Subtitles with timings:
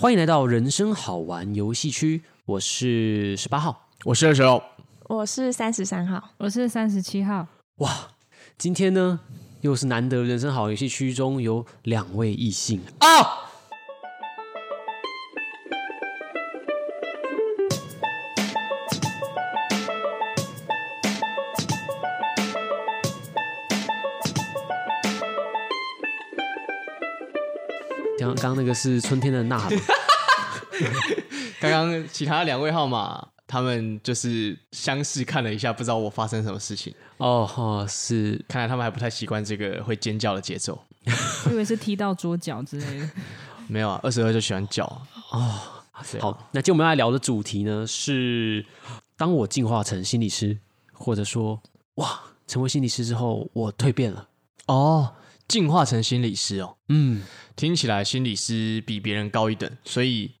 [0.00, 4.62] 欢迎来到人生好玩游戏区，我是十八号，我是二十号，
[5.08, 7.44] 我是三十三号，我是三十七号。
[7.78, 8.10] 哇，
[8.56, 9.18] 今天呢
[9.62, 13.47] 又是难得人生好玩游戏区中有两位异性啊！
[28.38, 29.70] 刚刚那个是春天的呐喊。
[31.60, 36.94] 刚刚其他两位号码，他们就是相视看了一下，不知道我发生什么事情。
[37.16, 40.80] 哦，哦，是，看来他们还不太习惯这个会尖叫的节奏。
[41.46, 43.10] 我 以为是踢到桌角之类的。
[43.66, 44.84] 没有啊，二十二就喜欢叫
[45.32, 45.60] 哦。
[46.20, 48.64] 好，那今天我们要来聊的主题呢是，
[49.16, 50.56] 当我进化成心理师，
[50.92, 51.60] 或者说，
[51.96, 54.28] 哇，成为心理师之后，我蜕变了。
[54.66, 55.12] 哦。
[55.48, 57.22] 进化成心理师哦，嗯，
[57.56, 60.32] 听起来心理师比别人高一等，所以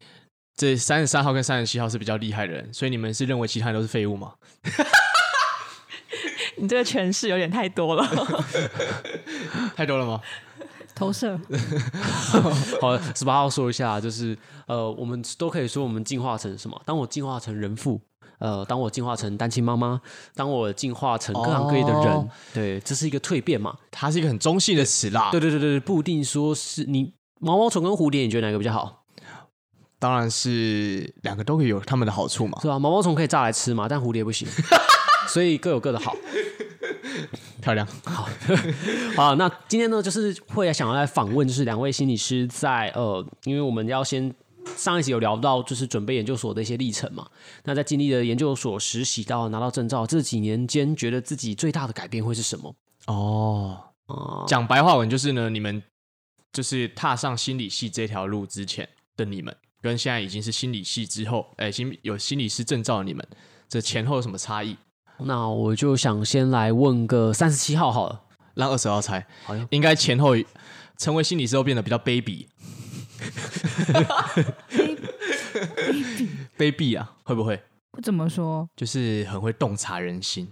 [0.54, 4.34] 这三十三号跟三十七号是比较厉害的人，所以你们是认为其他人都是废物吗？
[6.60, 8.04] 你这个诠释有点太多了，
[9.74, 10.20] 太多了吗？
[10.94, 11.38] 投射。
[12.82, 16.82] 好，十八号说一下，就是呃，我们都可以说我们进化成什么？
[16.84, 18.00] 当我进化成人父。
[18.38, 20.00] 呃，当我进化成单亲妈妈，
[20.34, 23.76] 当我进化成各行各业的人，哦、对，这是一个蜕变嘛？
[23.90, 25.30] 它是一个很中性的词啦。
[25.32, 29.04] 对对对对，不一定说是你毛毛虫跟蝴蝶，你觉得哪个比较好？
[29.98, 32.78] 当然是两个都可以有他们的好处嘛，是吧？
[32.78, 34.46] 毛毛虫可以炸来吃嘛，但蝴蝶不行，
[35.26, 36.14] 所以各有各的好。
[37.60, 38.28] 漂亮，好，
[39.16, 39.34] 好。
[39.34, 44.32] 那今天呢，就是会想要来访问，就是两位心理师在呃，因为我们要先。
[44.76, 47.28] 上一集有聊到，就是准备研究所的一些历程嘛。
[47.64, 52.74] 那在经历了研究所实习到拿到证照这几年间，觉得自己最大的改变会是什么？
[53.06, 53.84] 哦，
[54.46, 55.82] 讲白话文就是呢，你们
[56.52, 63.26] 就是踏上心理系这条路之前的你们，跟现在已经是心理系之后，哎，心有心理师证照的你们，
[63.68, 64.76] 这前后有什么差异？
[65.18, 68.22] 那我就想先来问个三十七号好了，
[68.54, 69.26] 让二十号猜。
[69.70, 70.36] 应该前后
[70.96, 72.46] 成为心理师后变得比较卑鄙。
[76.56, 77.60] 卑鄙啊，会不会？
[77.90, 80.48] 不怎么说，就是很会洞察人心，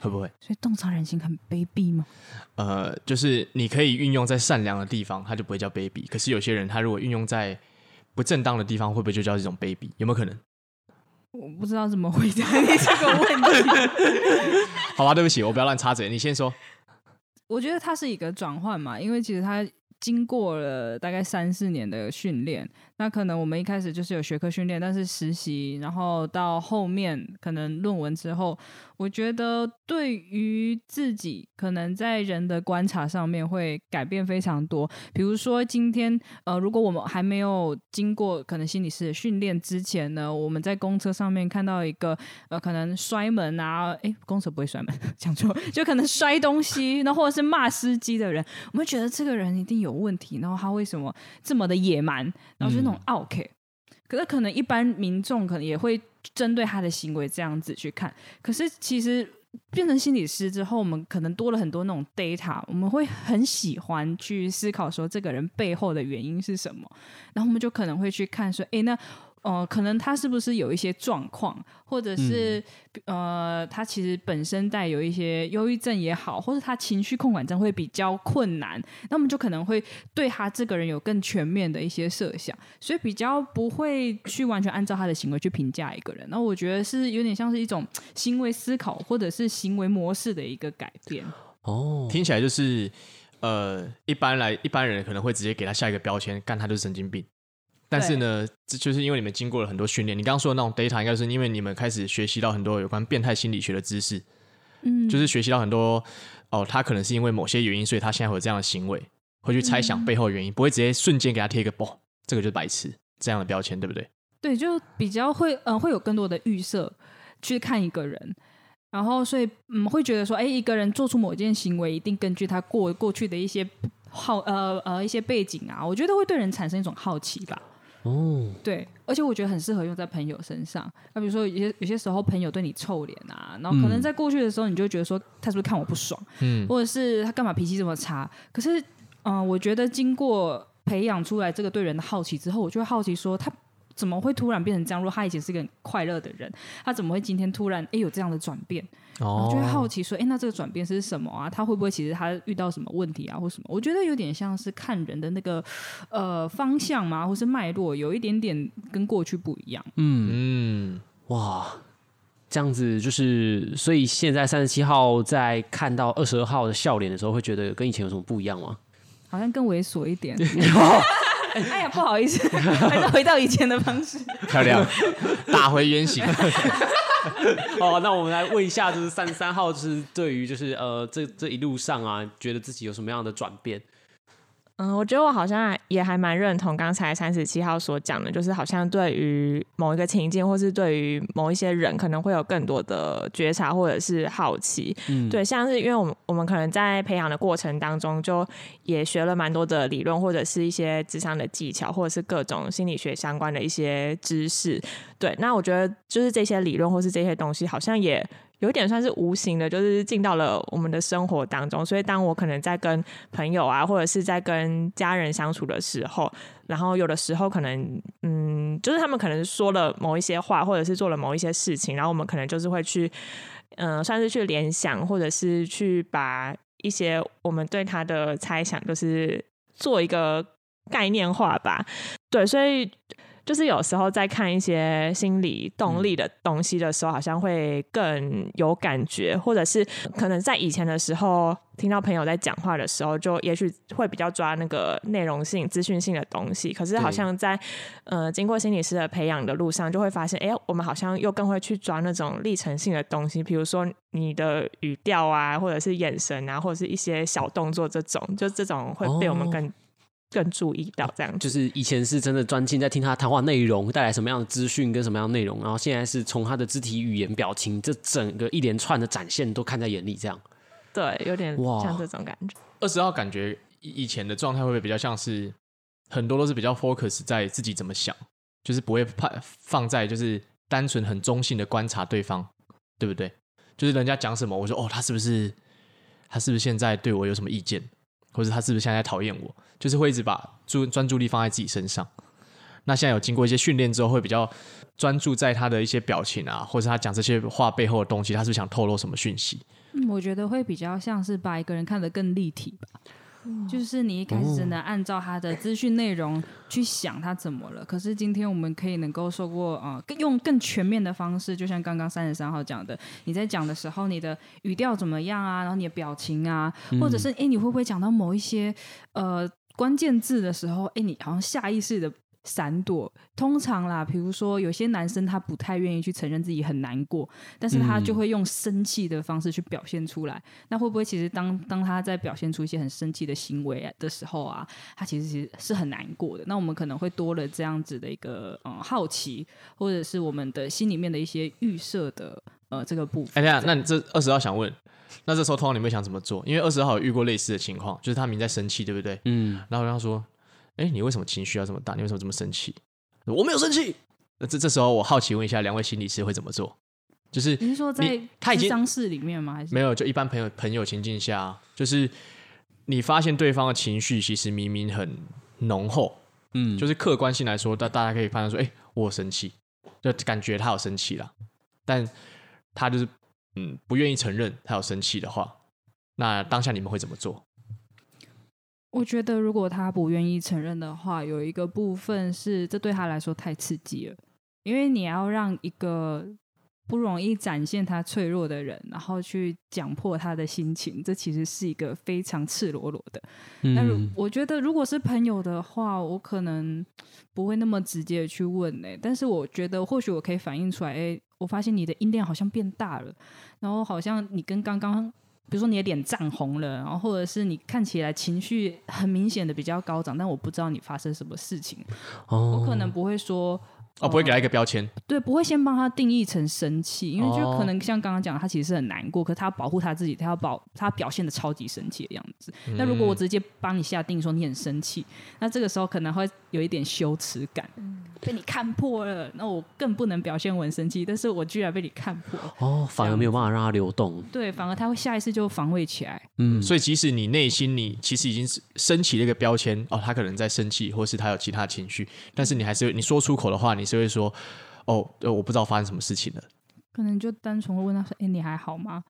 [0.00, 0.26] 会不会？
[0.40, 2.04] 所以洞察人心很卑鄙吗？
[2.56, 6.06] 呃，就是你可以运用在善良的地方，它就不会叫卑鄙。
[6.08, 7.58] 可是有些人，他如果运用在
[8.14, 9.90] 不正当的地方，会不会就叫这种卑鄙？
[9.98, 10.36] 有没有可能？
[11.32, 13.52] 我不知道怎么回答你这个问题。
[14.96, 16.52] 好吧，对不起，我不要乱插嘴，你先说。
[17.46, 19.64] 我觉得它是一个转换嘛，因为其实它。
[20.02, 28.58] 经过了大概三四年的训练，那可能我们一开始就是有学科训练，但是实习，然后到后面可能论文之后，
[28.98, 34.90] 我觉得对于自己可能在人的观察上面会改变非常多。
[35.14, 42.16] 比如说今天，呃，如果我们还没有经过可能心理师的训练之前呢，我们在公车上面看到一个
[42.48, 50.02] 呃，可能摔门啊，诶，公车不会摔门， 讲错，就可能摔东西，那或者是骂司机的人，我们觉得这个人一定有。
[50.02, 51.14] 问题，然后他为什么
[51.44, 52.24] 这么的野蛮？
[52.58, 53.50] 然后就是那种 OK，
[54.08, 56.00] 可是可能一般民众可能也会
[56.34, 58.12] 针对他的行为这样子去看。
[58.40, 59.28] 可是其实
[59.70, 66.90] 变成心理师之后，我们可能多了很多那种 data，我们会很喜欢去思考说这个人背后的原因是什么，
[67.34, 68.98] 然后我们就可能会去看说，哎，那。
[69.42, 72.62] 哦、呃，可能他是不是有一些状况，或者是、
[73.06, 78.80] 嗯、呃，他其实本身带有一些忧郁症也好，或者他情绪控管症会比较困难，
[79.10, 79.82] 那我们就可能会
[80.14, 86.24] 对他这个人有更全面的一些设想，所以比较不会去完全按照他的行为去评价一个人。
[86.30, 91.24] 那我觉得是有点像是一种行为思考或者是行为模式的一个改变。
[91.62, 92.90] 哦，听起来就是
[93.40, 97.24] 呃，一般来一般人可能会直接给他下一个标签，干他就是神经病。
[97.92, 100.16] 但是呢，这就是因为你们经过了很多训练。
[100.16, 104.22] 你刚刚说的那种 data，应该是因为你们开始学习到很多有关变态心理学的知识，
[104.80, 106.02] 嗯，就是学习到很多
[106.48, 109.02] 哦，他可能是因为某些原因，所以他现在会有这样的行为，
[109.42, 111.86] 会去猜想背后的原因，嗯、不会直接瞬间给他贴一个“不”，
[112.26, 114.08] 这个就是白痴这样的标签，对不对？
[114.40, 116.90] 对，就比较会嗯、呃，会有更多的预设
[117.42, 118.34] 去看一个人，
[118.90, 123.68] 然后所以嗯，会觉得说，哎，一个人做出某件行为，一定根据他过过去的一些
[124.08, 127.60] 好呃呃一些背景啊，我觉得会对人产生一种好奇吧。
[128.02, 130.90] 哦，对，而且我觉得很适合用在朋友身上。
[131.14, 138.28] 那比如说，有些有些时候朋友对你臭脸啊，然后可能在过去的时候，你就觉得说他是不是看我不爽，嗯，或者是他干嘛脾气这么差？
[138.50, 138.80] 可是，
[139.22, 143.52] 嗯、呃，我觉得经过培养出来这个对人的好奇之后，我就会好奇说他
[143.94, 145.00] 怎么会突然变成这样？
[145.00, 146.52] 如果他以前是个很快乐的人，
[146.84, 148.86] 他怎么会今天突然哎有这样的转变？
[149.18, 151.48] 然后就会好奇说，哎，那这个转变是什么啊？
[151.48, 153.66] 他会不会其实他遇到什么问题啊，或什么？
[153.68, 155.62] 我觉得有点像是看人的那个
[156.08, 159.84] 呃方向嘛，或是脉络，有一点点跟过去不一样。
[159.96, 161.70] 嗯嗯，哇，
[162.48, 168.78] 这样子就是，所以现在三十七号在看到二十二号的笑脸的时候，会觉得跟以前有什么不一样吗？
[169.28, 170.36] 好像更猥琐一点。
[171.54, 174.18] 哎呀，不好意思，还是回到以前的方式。
[174.48, 174.84] 漂亮，
[175.52, 176.24] 打回原形。
[177.78, 183.80] 哦，那我们来问一下，就是三十三号，就是对于就是呃这这一路上啊，觉得自己有什么样的转变？
[184.76, 194.96] 嗯，我觉得我好像也还蛮认同刚才三十七号所讲的，就是好像对于某一个情境，或是对于某一些人，可能会有更多的觉察或者是好奇。
[195.08, 198.44] 嗯，对，像是因为我们我们可能在培养的过程当中，就
[198.82, 204.80] 也学了蛮多的理论，或者是一些智商的技巧，或者是各种心理学相关的一些知识。
[205.18, 208.26] 对，那我觉得就是这些理论或是这些东西，好像也。
[208.62, 211.84] 有点算是无形的，就是进到了我们的生活当中。
[211.84, 216.32] 所以，当我可能在跟朋友啊，或者是在跟家人相处的时候，
[216.68, 223.10] 然后有的时候可能，嗯，就是他们可能说了某一些话，或者是做了某一些事情，然后我们可能就是会去，
[223.78, 226.54] 嗯、算是去联想，或者是去把
[226.84, 229.44] 一些我们对他的猜想，就是
[229.74, 230.46] 做一个
[230.88, 231.84] 概念化吧。
[232.30, 232.88] 对，所以。
[233.44, 239.84] 就是有时候在看一些心理动力的东西的时候，好像会更有感觉，或者是
[240.16, 246.72] 可能在以前的时候听到朋友在讲话的时候，就也许会比较抓那个内容性、资讯性的东西。
[246.72, 247.58] 可是好像在
[248.04, 259.72] 呃经过心理师的培养的路上，就会发现，哎，我们好像又更会去抓那种历程性的东西，比如说你的语调啊，或者是眼神啊，或者是一些小动作这种，就这种会被我们更。
[260.32, 270.40] 更注意到这样，就是以前是真的专心在听他谈话内容带来什么样的资讯跟什么样的内容，然后现在是从他的肢体语言、表情，这整个一连串的展现都看在眼里，这样。
[270.92, 272.56] 对，有点像这种感觉。
[272.80, 275.52] 二十号感觉以前的状态会不会比较像是
[276.10, 278.14] 很多都是比较 focus 在自己怎么想，
[278.64, 282.46] 就是不会怕放在就是单纯很中性的观察对方，
[282.98, 283.32] 对不对？
[283.76, 285.52] 就是人家讲什么，我说哦，他是不是
[286.28, 287.82] 他是不是现在对我有什么意见？
[288.32, 289.54] 或者他是不是现在讨厌我？
[289.78, 292.06] 就是会一直把注专注力放在自己身上。
[292.84, 294.48] 那现在有经过一些训练之后，会比较
[294.96, 299.60] 专注在他的一些表情啊，或者他讲这些话背后的东西，他是是想透露什么讯息？
[299.92, 302.88] 嗯，我觉得会比较像是把一个人看得更立体吧。
[303.68, 315.62] 就是你一开始只能按照他的资讯内容去想他怎么了，可是今天我们可以能够受过啊、呃，用更全面的方式，就像刚刚三十三号讲的，你在讲的时候，你的语调怎么样啊？
[315.62, 318.74] 然后你的表情啊，或者是哎，你会不会讲到某一些
[319.12, 322.12] 呃关键字的时候，哎，你好像下意识的。
[322.44, 327.28] 闪躲，通常啦，比如说有些男生他不太愿意去承认自己很难过，
[327.58, 330.34] 但是他就会用生气的方式去表现出来。
[330.34, 334.66] 嗯、那会不会其实当当他在表现出一些很生气的行为的时候啊，
[334.96, 336.42] 他其实其实是很难过的。
[336.46, 343.42] 那我们可能会多了这样子的一个嗯好奇，或者是我们的心里面的一些预设的呃这个部分。
[343.42, 344.72] 哎呀，那你这二十号想问，
[345.26, 346.42] 那这时候通常你们会想怎么做？
[346.44, 349.20] 因为二十号有遇过类似的情况，就是他明明在生气，对不对？
[349.26, 350.24] 嗯，然后他说。
[350.76, 351.94] 哎，你为什么情绪要这么大？
[351.94, 352.74] 你为什么这么生气？
[353.26, 353.94] 我没有生气。
[354.38, 356.76] 那这这时候，我好奇问一下，两位心理师会怎么做？
[357.30, 359.54] 就是你是说在咨商室里面吗？
[359.54, 359.94] 还是没有？
[359.94, 362.10] 就一般朋友朋友情境下，就是
[362.86, 365.16] 你发现对方的情绪其实明明很
[365.58, 366.18] 浓厚，
[366.54, 369.52] 嗯，就是客观性来说，大大家可以判断说，哎，我有生气，
[370.02, 371.32] 就感觉他有生气了，
[371.84, 372.06] 但
[372.74, 373.08] 他就是
[373.56, 375.54] 嗯不愿意承认他有生气的话，
[376.16, 377.46] 那当下你们会怎么做？
[378.92, 384.16] 我觉得，如果他不愿意承认的话，有一个部分是这对他来说太刺激了，
[384.64, 386.26] 因为你要让一个
[386.86, 393.22] 不容易展现他脆弱的人，然后去讲破他的心情，这其实是一个非常赤裸裸的。
[393.62, 396.84] 那、嗯、我觉得，如果是朋友的话，我可能
[397.32, 398.98] 不会那么直接的去问呢、欸。
[399.00, 403.10] 但是我觉得，或许我可以反映出来，哎、欸，我发现你的音量好像变大了，
[403.60, 405.10] 然后好像你跟刚刚。
[405.48, 411.84] 比如说你的脸涨红了，然后或者是你看起来情绪很明显的比较高涨，但我不知道你发生什么事情，
[412.28, 413.60] 哦、我可能不会说
[414.00, 422.52] 哦，不会给他一个标签，对，不会先帮他定义成生气，因为就可能像刚刚讲，他其实是很难过，可是他要保护他自己，他要保他表现的超级生气的样子。
[422.66, 425.06] 嗯、那如果我直接帮你下定说你很生气，
[425.38, 427.68] 那这个时候可能会有一点羞耻感。
[428.24, 434.22] 被你看破了，那我更不能表现我很生气，但是我居然被你看破，哦，反而没有办法让他流动。
[434.30, 436.22] 对，反而他会下意识就防卫起来。
[436.38, 438.46] 嗯，所以即使你内心你其实已经
[438.76, 444.32] 升起了一个标签，哦，他可能在生气，或是他有其他情绪，但是你还是你说出口的话，你是会说，
[444.86, 446.42] 哦，呃，我不知道发生什么事情了，
[446.92, 449.02] 可能就单纯会问他说：“哎，你还好吗？”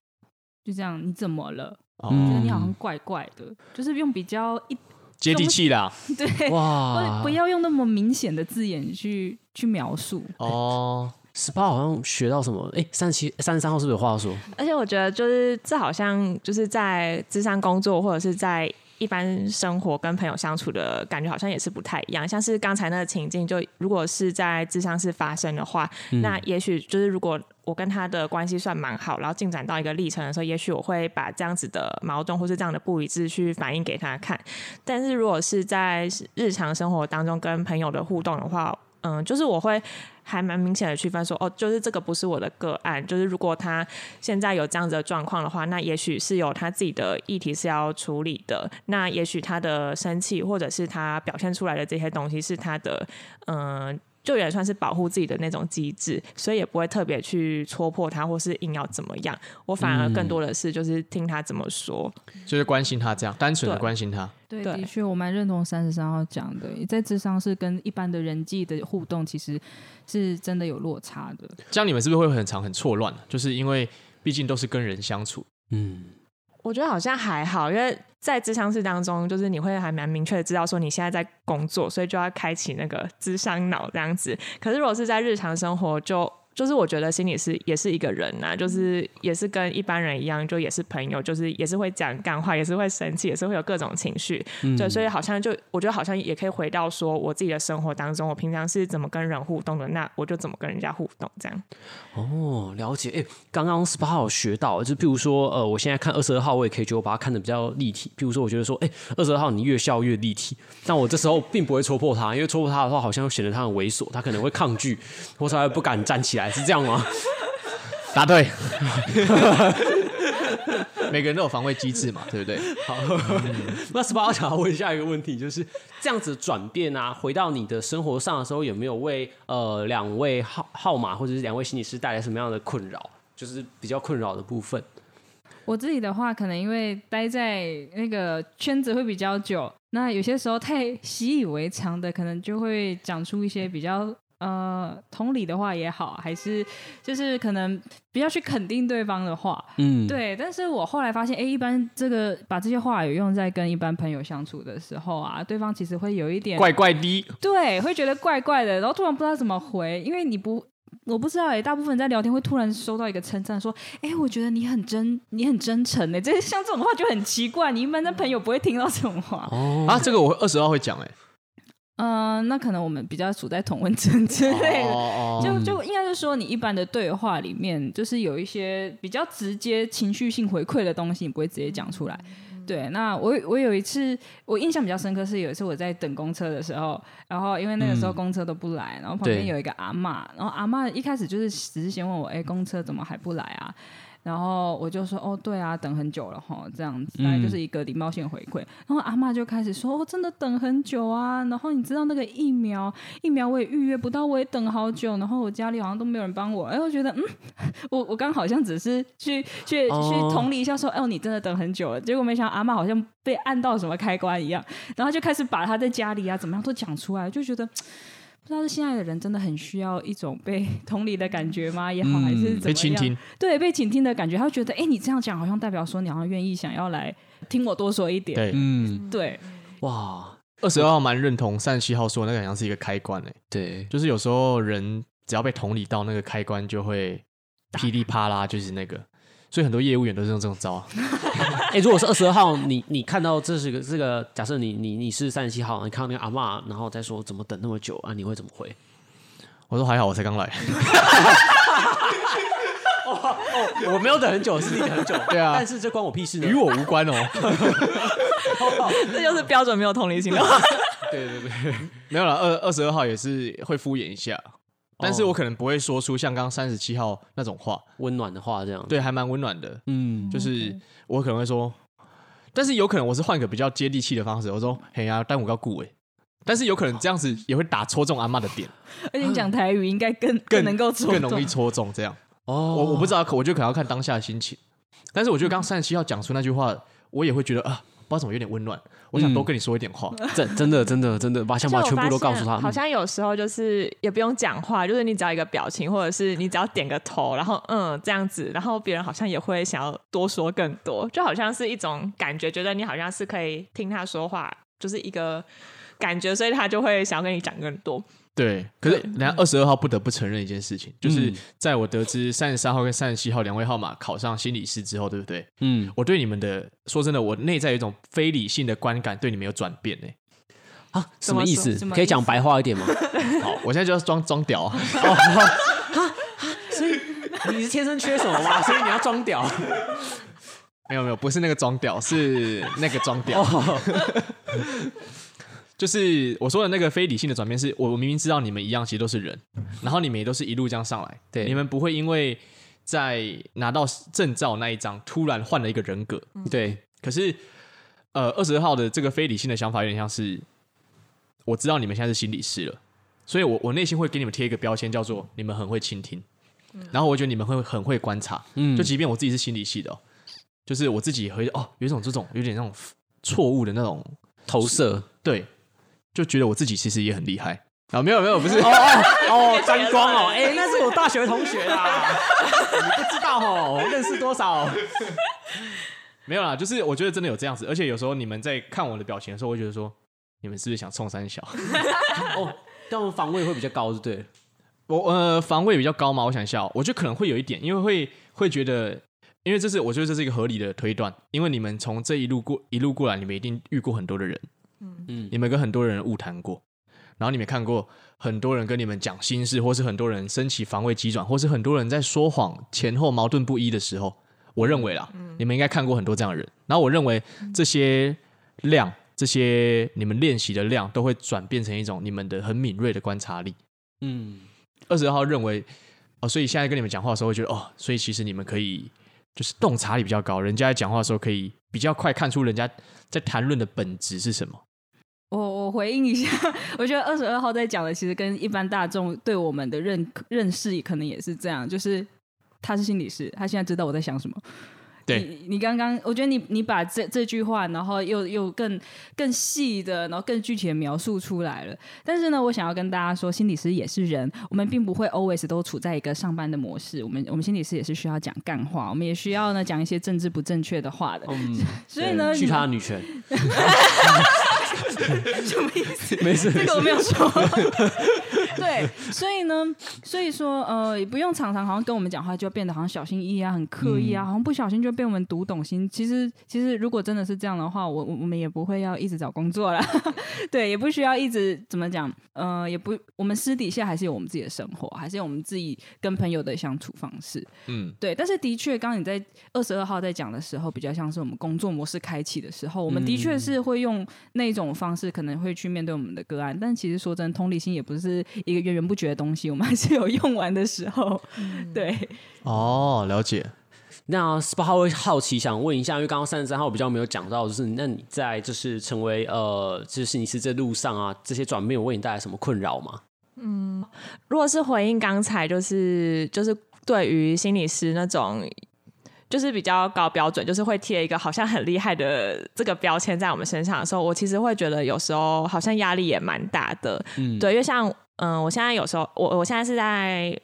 [0.63, 1.77] 就这样，你怎么了？
[1.97, 4.77] 哦，我觉得你好像怪怪的，就是用比较一
[5.17, 5.91] 接地气啦。
[6.17, 10.23] 对，哇，不要用那么明显的字眼去去描述。
[10.37, 12.67] 哦，十八好像学到什么？
[12.75, 14.33] 哎，三十七、三十三号是不是有话说？
[14.57, 22.27] 而且我觉得，就是这好像就是在智商工作，或者是在一般生活跟朋友相处的感觉，好像也是不太一样。
[22.27, 27.39] 像是刚才那个情境，就如果是在智商室发生的话，嗯、那也许就是如果。
[27.65, 34.37] 我跟他的关系算蛮好，然后进展到一个历程的时候，也许我会把这样子的矛盾或是这样的不一致去反映给他看。
[34.83, 39.81] 但是如果是在日常生活当中跟朋友的互动的话，嗯，就是我会
[40.23, 43.05] 还蛮明显的区分说，哦，就是这个不是我的个案。
[43.05, 43.85] 就是如果他
[44.19, 48.69] 现在有这样子的状况的话，那也许是有他自己的议题是要处理的。
[48.85, 53.07] 那也许他的生气或者是他表现出来的这些东西是他的，
[53.47, 53.99] 嗯。
[54.23, 59.37] 就也算是保护自己的那种机制，所以也不会特别去戳破他，或是硬要怎么样。
[59.65, 64.29] 我反而更多的是就是听他怎么说，嗯、就是关心他这样，单纯的关心他。
[64.47, 69.59] 对，对的确，我蛮认同三十三号讲的，在智商是跟一般的人际的互动，其实
[70.07, 71.49] 是真的有落差的。
[71.69, 73.13] 这样你们是不是会很长很错乱？
[73.27, 73.87] 就是因为
[74.23, 76.05] 毕竟都是跟人相处，嗯。
[76.63, 84.35] 我觉得好像还好，因为在智商室当中，就是你会还蛮明确的知道说你现在在工作，所以就要开启那个智商脑这样子。
[84.59, 86.31] 可是如果是在日常生活就。
[86.55, 94.45] 就是我觉得心里是也是一个人呐、啊，就是也是跟一般人一样，就也是朋友，就是也是会讲干话，也是会生气，也是会有各种情绪。
[94.61, 101.63] 嗯、对，所以好像就我觉得好像也可以回到说我自己的生活当中，我平常是怎么跟人互动的，那我就怎么跟人家互动这样。
[102.13, 103.09] 哦，了解。
[103.09, 108.11] 哎、欸，刚刚十八号有学到，就譬如说，呃，我现在看二十二号，我也可以觉得我把它看的比较立体。
[108.17, 110.55] 譬如说，我觉得说，哎、欸，二十二号你越笑越立体，
[110.85, 114.97] 但我这时候并不会戳破他，因为戳破他的话，好像显得他很猥琐，他可能会抗拒，
[115.37, 117.05] 或者他不敢站起来，是这样吗？
[118.15, 118.47] 答对，
[121.11, 122.59] 每个人都有防卫机制嘛，对不对？
[122.85, 123.55] 好，嗯、
[123.91, 125.65] 那十八号想要问下一个问题，就是
[125.99, 133.01] 这样子转变啊，回到你的生活上的时候，有没有为呃两位号号码或者是两位心理师带来什么样的困扰？
[133.35, 134.83] 就是比较困扰的部分。
[135.65, 144.15] 我自己的话，可能因为待在那个圈子会比较久，那有些时候太习以为常的，可能就会讲出一些比较。
[144.43, 146.65] 呃，同理的话也好，还是
[147.01, 147.81] 就是可能
[148.11, 150.35] 比较去肯定对方的话，嗯，对。
[150.35, 160.61] 但是我后来发现，哎，一般这个把这些话语用在跟一般朋友相处的时候啊，对方其实会有一点怪怪的，对，会觉得怪怪的，然后突然不知道怎么回，因为你不，
[161.05, 169.85] 我不知道哎，大部分人在聊天会突然收到一个称赞，说，哎，我觉得你很真，你很真诚哎，这像这种话就很奇怪，你一般的朋友不会听到这种话哦。
[169.87, 171.09] 啊，这个我二十号会讲哎。
[171.97, 182.19] 嗯、呃，那可能我们比较处在同温层之类的，哦、就就应该是说，你一般的对话里面，就是有一些比较直接情绪性回馈的东西，你不会直接讲出来。
[182.65, 193.75] 对，那我我有一次我印象比较深刻是有一次我在等公车的时候，然后因为那个时候公车都不来，然后旁边有一个阿嬷，然后阿嬷一开始就是只是先问我，哎，公车怎么还不来啊？
[194.23, 198.61] 然后我就说哦，对啊，等很久了哈，这样子，大概就是一个礼貌性回馈。
[198.61, 201.43] 嗯、然后阿嬷就开始说，哦，真的等很久啊。
[201.43, 205.17] 然后你知道那个疫苗，疫苗我也预约不到，我也等好久。
[205.17, 206.65] 然后我家里好像都没有人帮我。
[206.67, 207.23] 哎，我觉得，嗯，
[207.91, 211.99] 我我刚好像只是去去、哦、去同理一下，说，哦，你真的等很久了。
[211.99, 214.63] 结果没想到阿嬷好像被按到什么开关一样，
[214.95, 217.67] 然后就开始把他在家里啊怎么样都讲出来，就觉得。
[218.43, 221.91] 不知道是现在的人真的很需要一种被 同理的感觉吗？
[221.91, 222.61] 也好，还是怎么样？
[222.61, 223.17] 被倾听。
[223.39, 227.15] 对，被倾听的感觉，他会觉得，哎，你这样讲好像代表说你好像愿意想要来
[227.47, 228.35] 听我多说一点。
[228.35, 229.39] 对，嗯，对。
[229.79, 233.35] 哇，二十二号蛮认同三十七号说的那个好像是一个开关诶。
[233.49, 237.23] 对，就是有时候人只要被同理到，那个开关就会
[237.71, 239.01] 噼里啪啦，就是那个。
[239.53, 240.83] 所以很多业务员都是用这种招啊。
[241.69, 248.13] 哎、欸，如果是二十二号，你你看到这是个这个，假设你你你是三十七号，你看到那个阿嬷，然后再说怎么等那么久啊？
[248.15, 248.75] 你会怎么回？
[249.67, 250.51] 我说还好，我才刚来。
[253.05, 255.15] 哦哦，我没有等很久，是你等很久。
[255.29, 257.13] 对啊，但是这关我屁事呢，与我无关哦。
[259.13, 260.59] 这就是标准没有同理心的话。
[261.11, 261.75] 对对对，
[262.09, 262.33] 没有了。
[262.37, 264.35] 二二十二号也是会敷衍一下。
[265.03, 268.83] 但是我可能不会说出像刚刚三十七号那种话，温暖的话这样。
[268.87, 269.79] 对，还蛮温暖的。
[269.87, 270.75] 嗯，就是
[271.07, 271.71] 我可能会说，
[272.53, 275.87] 但是有可能我是换个比较接地气的方式，我说：“嘿呀，但我要顾哎，
[276.45, 278.69] 但是有可能这样子也会打戳中阿妈的点，
[279.11, 282.15] 而且你讲台语应该更更能够戳更容易戳中这样。
[282.45, 284.57] 哦，我我不知道，可我觉得可能要看当下的心情。
[285.13, 286.75] 但是我觉得刚三十七号讲出那句话，
[287.11, 287.83] 我也会觉得啊，
[288.13, 288.79] 不知道怎么有点温暖。
[289.09, 292.59] 我想多跟你说一点话， 真真的真的真的把想法全部都告诉他。
[292.59, 305.43] 好像有时候就是也不用讲话，就是你只要一个表情，或者是你只要点个头，然后嗯这样子，然后别人好像也会想要多说更多，就好像是一种感觉，觉得你好像是可以听他说话，就是一个
[305.99, 308.03] 感觉，所以他就会想要跟你讲更多。
[308.35, 315.45] 对，可是人家二十二号不得不承认一件事情，嗯、就是在我得知三十三号跟三十七号两位号码考上心理师之后，对不对？
[315.61, 320.07] 嗯，我对你们的说真的，我内在有一种非理性的观感对你们有转变呢。
[320.91, 321.75] 啊，什么意思？
[321.91, 322.85] 可以讲白话一点吗？
[323.43, 324.67] 好，我现在就要装装屌。
[326.71, 326.99] 所以
[327.55, 328.61] 你是天生缺什么吗？
[328.63, 329.47] 所以你要装屌？
[330.89, 333.41] 没有没有，不是那个装屌，是那个装屌。
[333.41, 333.79] 哦
[335.83, 339.37] 就是我说的那个非理性的转变，是我明明知道你们一样，其实都是人，
[339.81, 342.37] 然后你们也都是一路这样上来，对，你们不会因为
[342.85, 346.77] 在拿到证照那一张突然换了一个人格，对。
[347.01, 347.35] 可是，
[348.13, 350.39] 呃，二十二号的这个非理性的想法有点像是，
[351.43, 352.79] 我知道你们现在是心理师了，
[353.25, 356.23] 所以我我内心会给你们贴一个标签，叫做你们很会倾听，
[356.93, 359.99] 然后我觉得你们会很会观察，嗯，就即便我自己是心理系的，
[360.65, 362.71] 就是我自己也会哦，有一种这种有点那种
[363.21, 364.01] 错误的那种
[364.47, 365.45] 投射，对。
[366.13, 368.01] 就觉得我自己其实也很厉害啊！
[368.01, 370.27] 没有没有，不是哦哦 哦， 沾光哦！
[370.33, 372.07] 哎，那是我大学同学啦，
[372.73, 374.69] 你不知道哦，我认识多少？
[376.25, 379.91] 没有啦，就是我觉得真的有这样子，而且有时候你们在看我的表情的时候，我会觉得说，
[380.41, 381.41] 你们是不是想冲三小？
[382.37, 382.53] 哦，
[382.89, 384.25] 但我防卫会比较高，对对？
[384.87, 386.23] 我呃，防卫比较高嘛？
[386.23, 388.99] 我想一下，我觉得可能会有一点，因为会会觉得，
[389.43, 394.39] 因为这是我觉得这是一个合理的推断，因为你们从这一路过一路过来，你们一定遇过很多的人。
[395.07, 396.61] 嗯，你们跟很多人误谈过，
[397.17, 397.87] 然后你们看过
[398.17, 404.15] 很多人跟你们讲心事，或是很多人升起防卫急转，或是很多人在说谎前后矛盾不一的时候，
[404.53, 406.47] 我认为啦，嗯、你们应该看过很多这样的人。
[406.65, 407.21] 然后我认为
[407.53, 408.15] 这些
[408.61, 413.53] 量，这些你们练习的量，都会转变成一种你们的很敏锐的观察力。
[414.01, 414.39] 嗯，
[414.87, 415.63] 二十二号认为
[416.21, 418.89] 哦，所以现在跟你们讲话的时候，会觉得哦，所以其实你们可以
[419.35, 422.69] 就是洞察力比较高，人家在讲话的时候可以比较快看出人家
[423.09, 424.59] 在谈论的本质是什么。
[425.37, 426.29] 我我回应一下，
[426.77, 432.05] 我觉得二十二号在讲的，其实跟一般大众对我们的认认识可能也是这样，就是
[432.61, 434.37] 他是心理师，他现在知道我在想什么。
[435.05, 438.79] 对，你你刚刚，我觉得你你把这这句话，然后又又更
[439.15, 441.75] 更细的，然后更具体的描述出来了。
[442.03, 447.03] 但是呢，我想要跟大家说，心理师也是人，我们并不会 always 都处在一个上班的模式。
[447.03, 451.25] 我们我们心理师也是需要讲干话，我们也需要呢讲一些政治不正确的话的。
[451.29, 453.01] 嗯，所以呢，去他女权。
[455.43, 456.15] 什么意思？
[456.23, 457.29] 没事，这个我没有说。
[458.55, 459.65] 对，所以呢，
[460.03, 465.87] 所以说，呃，也不用常常好像跟我们讲话就变得好像小心翼翼啊，很刻意啊，嗯、好像不小心就被我们读懂心。
[465.89, 469.83] 其实，其实如果真的是这样的话，我我们也不会要一直找工作啦。
[470.51, 477.45] 对，也不需要一直怎么讲，呃，也不，我们私底下还是有我们自己的生活，还是有我们自己跟朋友的相处方式。
[477.67, 478.13] 嗯，对。
[478.15, 486.57] 但是的确，刚刚你在二十二号在讲的时候，比较像是我们工作模式开启的时候，我们的确是会用那种方式，可能会去面对我们的个案。
[486.59, 491.21] 但其实说真的，同理心也不是一个源源不绝的东西，我们还是有用完的时候。
[491.37, 491.97] 嗯、对，
[492.43, 493.45] 哦，了解。
[494.07, 503.01] 那十八号会好奇想问一下，因为刚刚三十三号比较没有讲到，就是那你在就是成为呃，就是心理师这路上啊，这些转变有为你带来什么困扰吗？
[503.37, 503.83] 嗯，
[504.27, 508.47] 如果是回应刚才，就是就是对于心理师那种。
[509.29, 517.03] 就是比较高标准，就是会贴一个好像很厉害的这个标签在我们身上的时候，我其实会觉得有时候好像压力也蛮大的。
[517.17, 520.39] 嗯，对，因为像嗯、呃，我现在有时候我我现在是在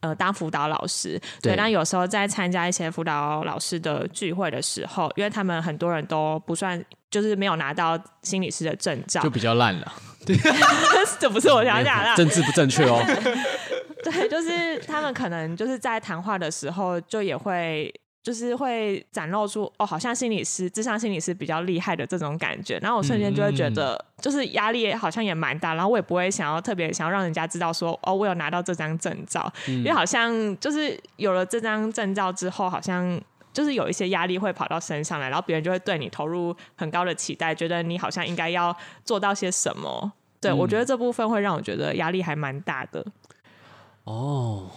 [0.00, 9.92] 呃当辅导老师，对，但有时候在参加一些辅导老师的聚会的时候，因为他们很多人都不算，就是没有拿到心理师的证照，就比较烂了。
[10.26, 10.36] 对，
[11.18, 13.02] 这不是我想讲的， 政治不正确哦。
[14.04, 17.92] 对，就是他们可能就是在谈话的时候就也会。
[18.24, 33.20] 就是会展露出哦，好像心理师、智商心理师比较厉害的这种感觉，然后我瞬间就会觉得，就是压力好像也蛮大，然后我也不会想要特别想要让人家知道说，哦，我有拿到这张证照，嗯、因为好像就是有了这张证照之后，好像
[33.52, 40.10] 就是有一些压力会跑到身上来，然后别人就会对你投入很高的期待，觉得你好像应该要做到些什么。
[40.40, 43.04] 对、嗯、我觉得这部分会让我觉得压力还蛮大的。
[44.04, 44.70] 哦。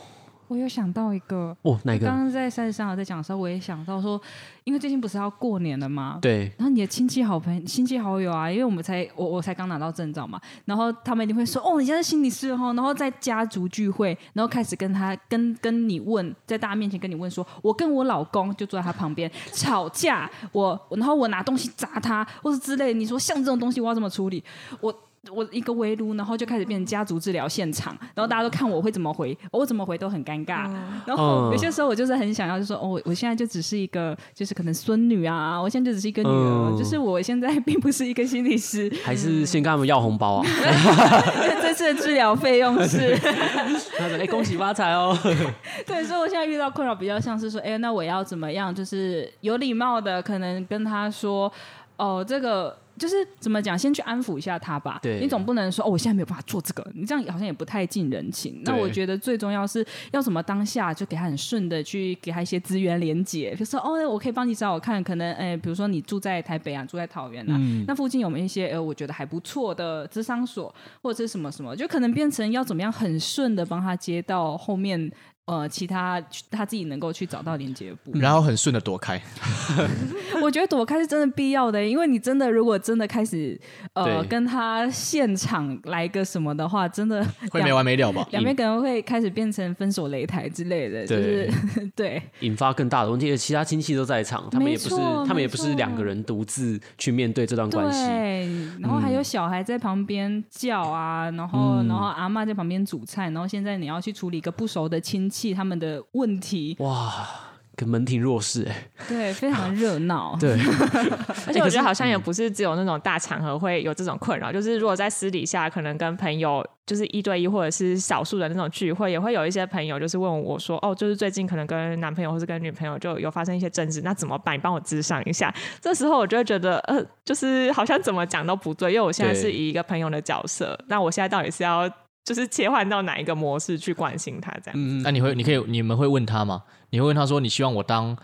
[0.48, 2.06] 我有想到一个哦，哪个？
[2.06, 4.20] 刚刚在三十三号在讲的时候，我也想到说，
[4.64, 6.20] 因为最近不是要过年了吗？
[6.22, 6.52] 对。
[6.58, 24.44] 然后你的亲戚好朋友、亲戚好友啊，因为我们才我我才刚拿到证照嘛，然后他们一定会说，哦，你现在是心理师哦，然后在家族聚会，然后开始跟他跟跟你问，在大家面前跟你问说，我跟我老公就坐在他旁边吵架，我然后我拿东西砸他，或是之类，你说像这种东西我要怎么处理？
[24.80, 24.94] 我。
[25.34, 30.70] 我一个围炉，然后就开始变成家族治疗现场，然后大家都看我会怎么回，我怎么回都很尴尬。
[31.06, 38.92] 然后有些时候我就是很想要，就说哦，我现在就只是一个，就是可能孙女啊，我现在就只是一个女儿，就是我现在并不是一个心理师。
[39.04, 40.46] 还是先跟他们要红包啊？
[41.62, 43.14] 这次的治疗费用是，
[44.00, 45.18] 哎，恭喜发财哦。
[45.86, 51.52] 对，所以我现在遇到困扰比较像是说，哎，那我要怎么样，就是有礼貌的，可能跟他说，
[51.98, 52.78] 哦，这个。
[52.98, 54.98] 就是怎么讲，先去安抚一下他吧。
[55.04, 58.60] 对，你总不能说哦，我现在没有办法做这个，你这样好像也不太近人情。
[58.66, 75.12] 那我觉得最重要是要什么当下就给他很顺的去给他一些资源连接，比如说哦，我可以帮你找我看，可能哎，比如说你住在台北啊，住在桃园啊，嗯、那附近有没有一些呃，我觉得还不错的咨商所或者是什么什么，就可能变成要怎么样很顺的帮他接到后面。
[75.48, 79.18] 呃，其他他自己能够去找到连接部，然后很顺的躲开。
[80.44, 83.58] 我觉得躲开是真的必要的，因为你真的如果真的开始
[83.94, 88.28] 呃跟他现场来个什么的话，真的会没完没了吧？
[88.32, 91.50] 两边可能会开始变成分手擂台之类的，就是
[91.96, 93.38] 对引发更大的问题。
[93.38, 98.06] 其他亲戚都在场，他们也不是他们也不是两个人独自去面对这段关系。
[98.06, 98.50] 对，
[98.82, 105.37] 然后还有小孩在旁边叫啊，然后然后阿妈在旁边煮菜，然后现在你要去处理一个不熟的亲戚。
[105.54, 107.28] 他们的问题哇，
[107.76, 110.58] 跟门庭若市哎，对，非常热闹，对，
[111.46, 124.56] 而且我觉得好像也不是只有那种大场合会有这种困扰，就是如果在私底下，可能跟朋友就是一对一或者是少数的那种聚会，也会有一些朋友就是问我说，哦，就是最近可能跟男朋友或是跟女朋友就有发生一些争执，那怎么办？
[124.56, 125.54] 你帮我咨商一下。
[125.80, 131.88] 这时候我就会觉得，呃，就是好像怎么讲都不对，因为我现在是以一个朋友的角色，那我现在到底是要。
[132.28, 134.74] 就是切换到哪一个模式去关心他这样。
[134.76, 136.62] 嗯，那你会，你可以，你们会问他吗？
[136.90, 138.18] 你会问他说，你希望我当，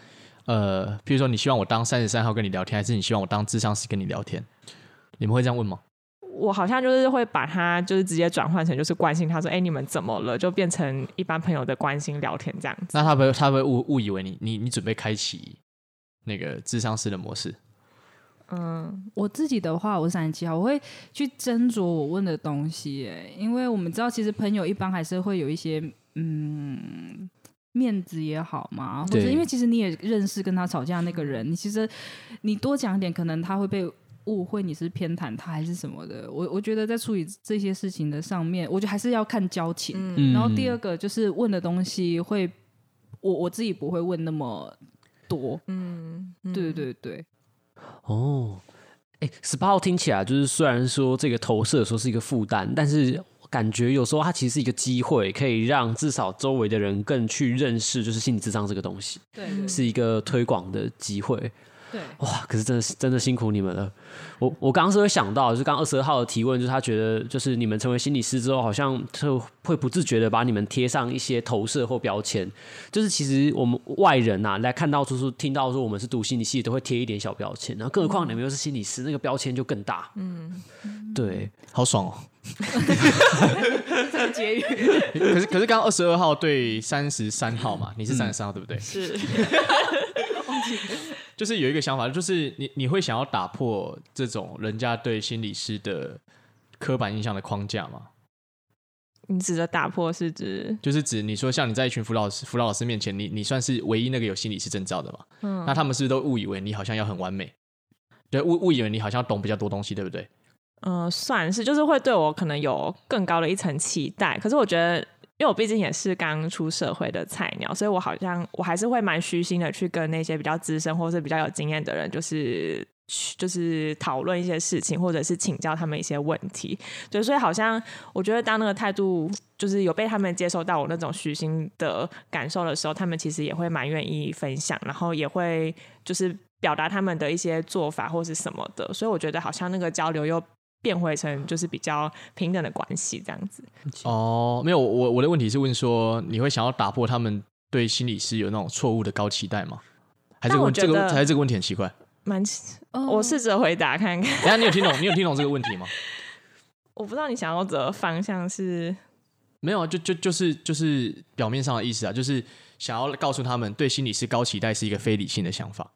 [0.46, 4.44] 呃，比如说你希望我当三十三号跟你聊天，还是你希望我当智商师跟你聊天？
[5.20, 5.80] 你们会这样问吗？
[6.34, 10.38] 我好像就是会把他就是直接转换成就是关心他说，哎，你们怎么了？
[10.38, 12.98] 就变成一般朋友的关心聊天这样子。
[12.98, 15.58] 那他不会，他会误误以为你你你准备开启
[16.26, 17.56] 那个智商师的模式？
[18.52, 20.80] 嗯，我自己的话，我是三十七号，我会
[21.12, 25.82] 去斟酌我问的东西，哎，因为我们知道，其实朋友一般还是会有一些，
[26.16, 27.30] 嗯，
[27.72, 31.90] 面子也好嘛，或者因为其实你也认识跟他吵架那个人，你其实
[32.42, 33.90] 你多讲一点，可能他会被
[34.26, 36.32] 误会你是偏袒他还是什么的。
[36.32, 39.96] 我我觉得在处理这些事情的上面，我觉得还是要看交情。
[40.16, 42.50] 嗯，然后第二个就是问的东西会，
[43.20, 44.72] 我我自己不会问那么
[45.28, 45.60] 多。
[45.68, 47.26] 嗯，对对对。
[48.06, 48.60] 哦，
[49.20, 61.52] 哎，十八号听起来就是虽然说这个投射说是一个负担，但是感觉有时候它其实是一个机会，可以让至少周围的人更去认识，就是心理智商这个东西，对，是一个推广的机会。
[61.94, 62.44] 对，哇！
[62.48, 63.92] 可是真的是真的辛苦你们了。
[64.40, 72.52] 我我刚刚是会想到，就是刚刚二十二号的提问，就是他觉得，就是你们成为心理师之后，好像就会不自觉的把你们贴上一些投射或标签。
[72.92, 77.78] 就是其实我们外人呐、啊，来看到就是听到说我们是读心理系，都会贴一点小标签。
[77.78, 80.10] 然后更何况你们又是心理师，那个标签就更大。
[80.16, 80.64] 嗯，
[81.14, 82.14] 对，好爽哦。
[84.12, 84.62] 这个结语。
[85.14, 88.80] 可是可是刚刚二十二号对三十三号嘛，你是三十三号对不对？
[88.80, 89.16] 是。
[91.36, 96.20] 就是有一个想法，就是你你会想要打破这种人家对心理师的
[96.78, 98.10] 刻板印象的框架吗？
[99.28, 100.78] 你指的打破是指？
[100.82, 105.20] 就是指你说像你在一群辅导师辅导老师面前，你你算是唯一那个有心理师证照的嘛？
[105.42, 107.54] 嗯，那他们是不是都误以为你好像要很完美？
[108.30, 110.28] 对，误误以为你好像懂比较多东西，对不对？
[110.82, 114.38] 嗯，算是，就是会对我可能有更高的一层期待。
[114.40, 115.08] 可是我觉得。
[115.38, 122.88] 因为我毕竟也是刚出社会的菜鸟，所以我好像我还是会蛮虚心的去跟那些比较资深或是比较有经验的人，就是
[123.36, 126.78] 就是讨论一些事情，或者是请教他们一些问题。
[127.10, 127.82] 对，所以好像
[128.14, 138.94] 我觉得当那个态度就是有被他们接受到我那种虚心的感受的时候，他们其实也会蛮愿意分享，然后也会就是表达他们的一些做法或是什么的。
[138.94, 140.42] 所以我觉得好像那个交流又。
[140.84, 143.64] 变回成就是比较平等的关系这样子。
[144.04, 147.42] 哦，没有，我我的问题是问说，你会想要打破他们
[147.72, 149.80] 对心理师有那种错误的高期待吗？
[150.40, 151.92] 还是问这个还是这个问题很奇怪？
[152.26, 152.44] 蛮，
[152.92, 154.30] 我试着回答看看。
[154.42, 154.94] 等下你有听懂？
[155.02, 155.88] 你有听懂这个问题吗？
[156.96, 158.96] 我不知道你想要的方向是，
[159.62, 162.44] 没有啊，就就就是就是表面上的意思啊，就是
[162.78, 165.90] 想要告诉他们，对心理师高期待是一个非理性的想法。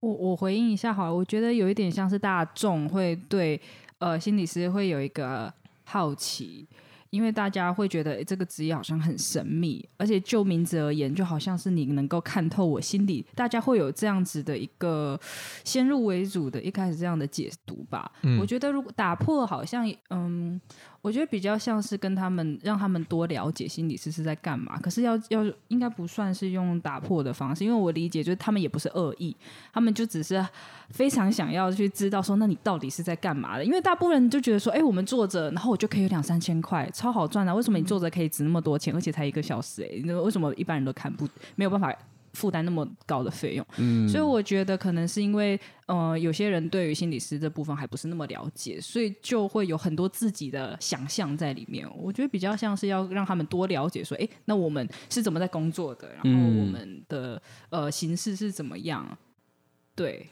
[0.00, 3.60] 我我回应一下好了，我觉得有一点像是大众会对
[3.98, 5.52] 呃心理师会有一个
[5.84, 6.66] 好奇。
[7.10, 15.18] 因为大家会觉得这个职业好像很神秘，而且就名字而言，就好像是你能够看透我心里，大家会有这样子的一个
[15.64, 18.08] 先入为主的一开始这样的解读吧。
[18.22, 20.60] 嗯，我觉得如果打破，好像嗯。
[21.02, 29.34] 我觉得比较像是跟他们让他们多了解心理师是在干嘛，可是要要应该不算是用打破的方式，因为我理解就是他们也不是恶意，
[29.72, 30.46] 他们就只是
[30.90, 33.64] 非常想要去知道说，那你到底是在干嘛的？
[33.64, 37.54] 因为大部分人就觉得说，哎，我们坐着，然后我就可以有两三千块，超好赚啊！
[37.54, 39.82] 为什么你坐着可以值那么多钱，而且才一个小时？
[39.82, 41.94] 哎，那为什么一般人都看不没有办法？
[42.32, 51.88] 负担那么高的费用，嗯，所以我觉得可能是因为，呃，有些人对于心理师这部分还不是那么了解，所以就会有很多自己的想象在里面。
[51.96, 57.40] 我觉得比较像是要让他们多了解，说，哎，那我们是怎么在工作的，然后我们的
[57.70, 59.06] 呃形式是怎么样？
[60.02, 60.26] 对，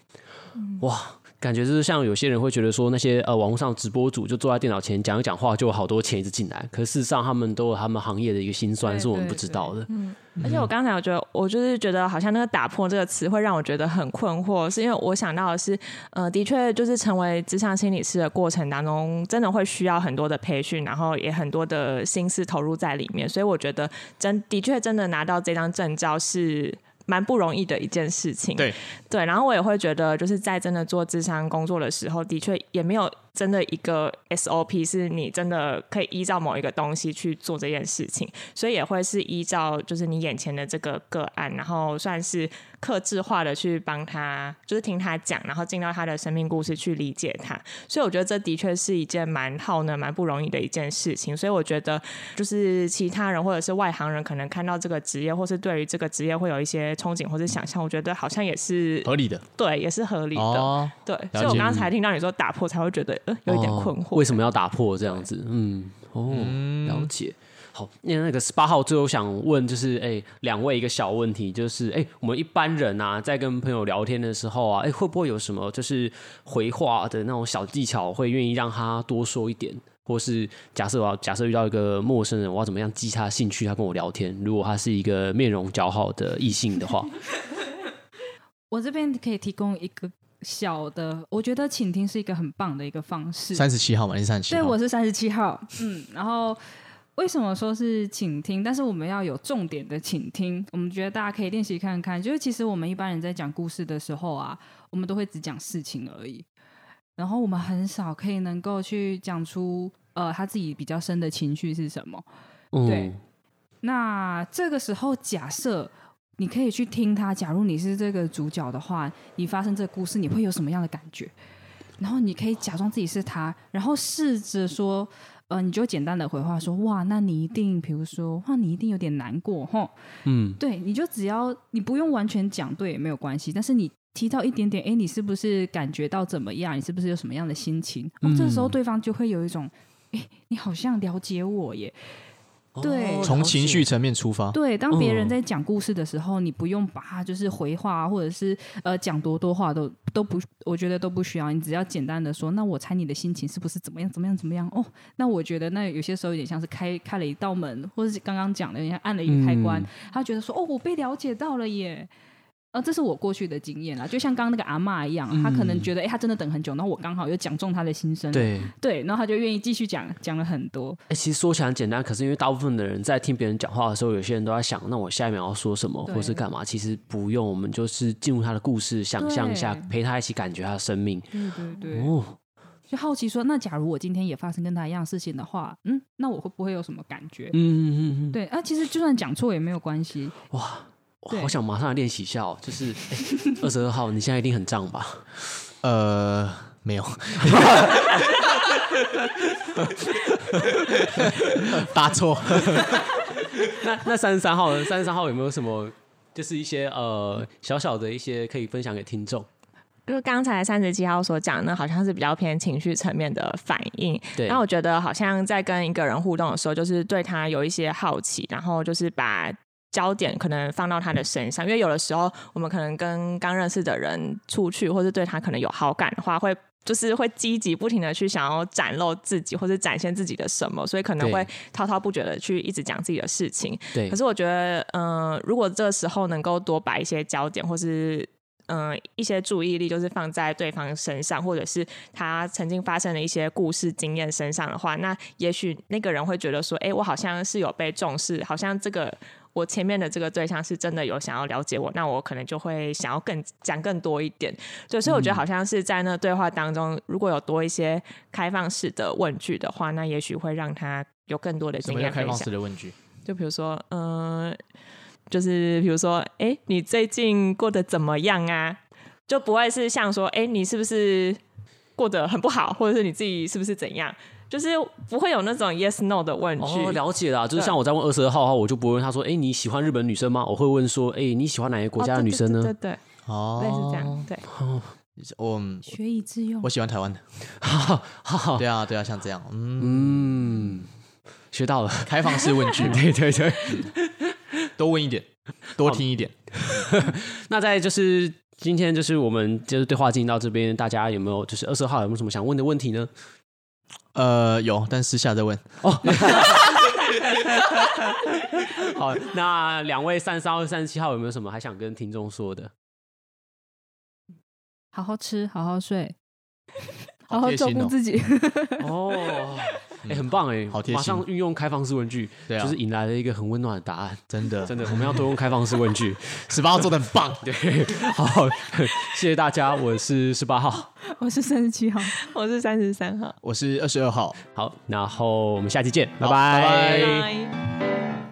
[0.80, 0.98] 哇。
[1.40, 6.68] 感觉就是像有些人会觉得说，那些呃网络上直播主就坐在电脑前讲一讲话，就有好多钱一直进来。
[6.72, 9.86] 可是事实上，他们都有他们行业的一个辛酸，是我们不知道的。
[9.88, 15.78] 嗯，而且我刚才我觉得，我就是觉得好像那个“打破”这个词会让我觉得很困惑，是因为我想到的是，
[16.10, 23.28] 呃，的确就是成为职场心理师的过程当中，真的会需要很多的培训，然后也很多的心思投入在里面。
[23.28, 26.76] 所以我觉得真的确真的拿到这张证照是。
[27.08, 28.72] 蛮不容易的一件事情，对
[29.08, 33.10] 对，然后我也会觉得，就是在真的做智商工作的时候，的确也没有。
[33.38, 47.56] 真的一个 SOP 是你真的可以依照某一个东西去做这件事情，所以也会是依照就是你眼前的这个个案，然后算是克制化的去帮他，就是听他讲，然后进到他的生命故事去理解他。
[47.86, 51.36] 所以我觉得这的确是一件蛮耗呢、蛮不容易的一件事情。
[51.36, 52.02] 所以我觉得
[52.34, 61.16] 就是其他人或者是外行人可能看到这个职业，或是对于这个职业会有一些憧憬或是想象，我觉得好像也是合理的，对，也是合理的，哦、对。
[61.34, 63.16] 所以我刚才听到你说打破，才会觉得。
[63.44, 65.44] 有一点困惑，为什么要打破这样子？
[65.48, 66.34] 嗯，哦，
[66.86, 67.34] 了解。
[67.72, 76.10] 好，那那个十八号最后想问，就是哎，两位一个小问题，就是哎，我们一般人啊，在跟朋友聊天的时候啊，哎，会不会有什么就是
[76.42, 79.72] 回话的那种小技巧，会愿意让他多说一点？
[80.02, 83.64] 或是假设我要假设遇到一个陌生人，我要怎么样激他兴趣？
[83.64, 87.04] 他跟我聊天，如果他是一个面容姣好的异性的话，
[88.70, 90.10] 我这边可以提供一个。
[90.42, 93.54] 小的，我觉得倾听是一个很棒的一个方式。
[93.54, 94.54] 三十七号嘛，你是三十七？
[94.54, 95.60] 对，我是三十七号。
[95.80, 96.56] 嗯，然后
[97.16, 98.62] 为什么说是倾听？
[98.62, 100.64] 但是我们要有重点的倾听。
[100.70, 104.56] 我们觉得大家可以练习看看，就是其实我们一般人在讲故事的时候啊，
[104.90, 106.44] 我们都会只讲事情而已，
[107.16, 112.24] 然后我们很少可以能够去讲出呃他自己比较深的情绪是什么。
[112.70, 113.12] 嗯、对，
[113.80, 115.90] 那这个时候假设。
[116.38, 117.32] 你可以去听他。
[117.32, 121.30] 假如你是这个主角的话，你发生这个故事，你会有什么样的感觉？
[122.00, 125.06] 然后你可以假装自己是他，然后试着说，
[125.48, 129.90] 呃，你就简单的回话说，哇，那你一定，比如说，哇，你一定有点难过，吼，
[130.24, 136.76] 嗯，对，你就只要你不用完全讲对也没有关系，但是你提到一点点，哎，你是不是感觉到怎么样？
[136.76, 138.08] 你是不是有什么样的心情？
[138.20, 139.68] 哦，这时候对方就会有一种，
[140.12, 141.92] 哎，你好像了解我耶。
[142.82, 144.50] 对，从情绪层面出发。
[144.52, 151.50] 对，当别人在讲故事的时候，嗯、你不用把它就是回话，或者是呃讲多多话都都不，我觉得都不需要。
[151.52, 154.68] 你只要简单的说，那我猜你的心情是不是怎么样怎么样怎么样？
[154.72, 154.84] 哦，
[155.16, 162.08] 那我觉得那有些时候有点像是开开了一道门，或者是刚刚讲的，像按了一个开关，嗯、他觉得说，哦，我被了解到了耶。
[162.72, 170.94] 呃，这是我过去的经验啦，就像刚刚那个阿嬷一样，她、可能觉得，哎，她真的等很久，然后我刚好又讲中她的心声，对对，然后她就愿意继续讲，讲了很多。
[171.08, 176.62] 哎，其实说起来很简单，可是因为大部分的人在听别人讲话的时候，有些人都在想，那我下一秒要说什么，或是干嘛？
[176.62, 181.18] 其实不用，我们就是进入他的故事，想象一下，陪他一起感觉他的生命。
[181.30, 182.00] 对对对。
[182.02, 182.22] 哦，
[182.86, 187.48] 就好奇说，那假如我今天也发生跟他一样事情的话，嗯，那我会不会有什么感觉？
[187.54, 188.32] 嗯嗯嗯。
[188.32, 190.30] 对啊，其实就算讲错也没有关系。
[190.50, 190.78] 哇。
[191.20, 192.56] 我好想马上来练习一下哦！
[192.62, 192.94] 就是
[193.60, 195.04] 二十二号，你现在一定很胀吧？
[195.82, 196.50] 呃，
[196.82, 197.04] 没有，
[201.92, 202.40] 答错。
[203.84, 204.82] 那那三十三号呢？
[204.84, 205.90] 三十三号有没有什么，
[206.32, 209.44] 就是一些呃小小的一些可以分享给听众？
[210.06, 214.18] 就是刚才三十七号所讲呢，好像是比较偏情绪层面的反应。
[214.36, 214.48] 对。
[214.48, 219.52] 那我觉得好像在跟一个人互动的时候，就是对他有一些好奇，然后就是把。
[219.90, 233.78] 焦点可能放到他的身上，因为有的时候我们可能跟刚认识的人出去，或是对他可能有好感的话，会就是会积极不停的去想要展露自己或是展现自己的什么，所以可能会滔滔不绝的去一直讲自己的事情。
[233.94, 238.26] 对，可是我觉得，嗯、呃，如果这个时候能够多摆一些焦点，或是
[238.66, 249.14] 嗯、呃、一些注意力，就是放在对方身上，或者是他曾经发生的一些故事经验身上的话，那也许那个人会觉得说，哎，我好像是有被重视，好像这个。
[249.52, 254.54] 我前面的这个对象是真的有想要了解我，那我可能就会想要更讲更多一点。
[254.88, 262.02] 对，所以我觉得好像是在那对话当中，如果有多一些开放式的问句的话，那也许会让他有更多的经验。
[262.02, 262.92] 什么叫开放式的问句？
[263.24, 264.56] 就比如说，嗯、呃，
[265.28, 268.78] 就是比如说，哎，你最近过得怎么样啊？
[269.26, 271.36] 就不会是像说，哎，你是不是
[271.94, 274.14] 过得很不好，或者是你自己是不是怎样？
[274.48, 274.68] 就是
[275.08, 276.64] 不会有那种 yes no 的问句。
[276.64, 277.46] 哦，了解了。
[277.46, 284.24] 就是像我在问二十二号的话，我就不会问他说：“哎，你喜欢日本女生吗？”我会问说：“哎，你喜欢哪个国家的女生呢？”对对对，哦，类似这样。
[284.26, 284.38] 对，
[285.36, 286.60] 我学以致用。
[286.62, 287.18] 我喜欢台湾的。
[288.58, 289.42] 对啊，对啊，像这样。
[289.50, 290.82] 嗯，
[291.50, 292.88] 学到了，开放式问句。
[292.94, 293.52] 对对对，
[294.76, 295.22] 多问一点，
[295.76, 296.30] 多听一点。
[297.50, 303.06] 那在就是今天就是我们就是对话进行到这边，大家有没有就是二十二号有没有什么想问的问题呢？
[304.14, 305.58] 呃，有，但私下再问。
[305.82, 305.90] 哦，
[308.98, 312.72] 好，那两位三十三号、三十七号有没有什么还想跟听众说的？
[314.90, 316.16] 好好吃，好好睡，
[317.28, 318.20] 好好照顾自己。
[318.82, 319.56] 哦。
[320.04, 320.94] 哎、欸，很棒哎，好贴心！
[320.94, 324.16] 马上运用开放式问句，对啊，就是引来了一个很温暖的答案。
[324.28, 326.16] 真的，真的，我们要多用开放式问句。
[326.48, 327.52] 十八号做的很棒，对，
[328.14, 328.48] 好，
[329.16, 329.74] 谢谢大家。
[329.74, 332.00] 我是十八号，我是三十七号，
[332.32, 334.34] 我是三十三号，我是二十二号。
[334.54, 336.62] 好，然后我们下期见，好拜拜。
[336.62, 337.08] 拜拜。
[337.08, 338.27] 拜拜。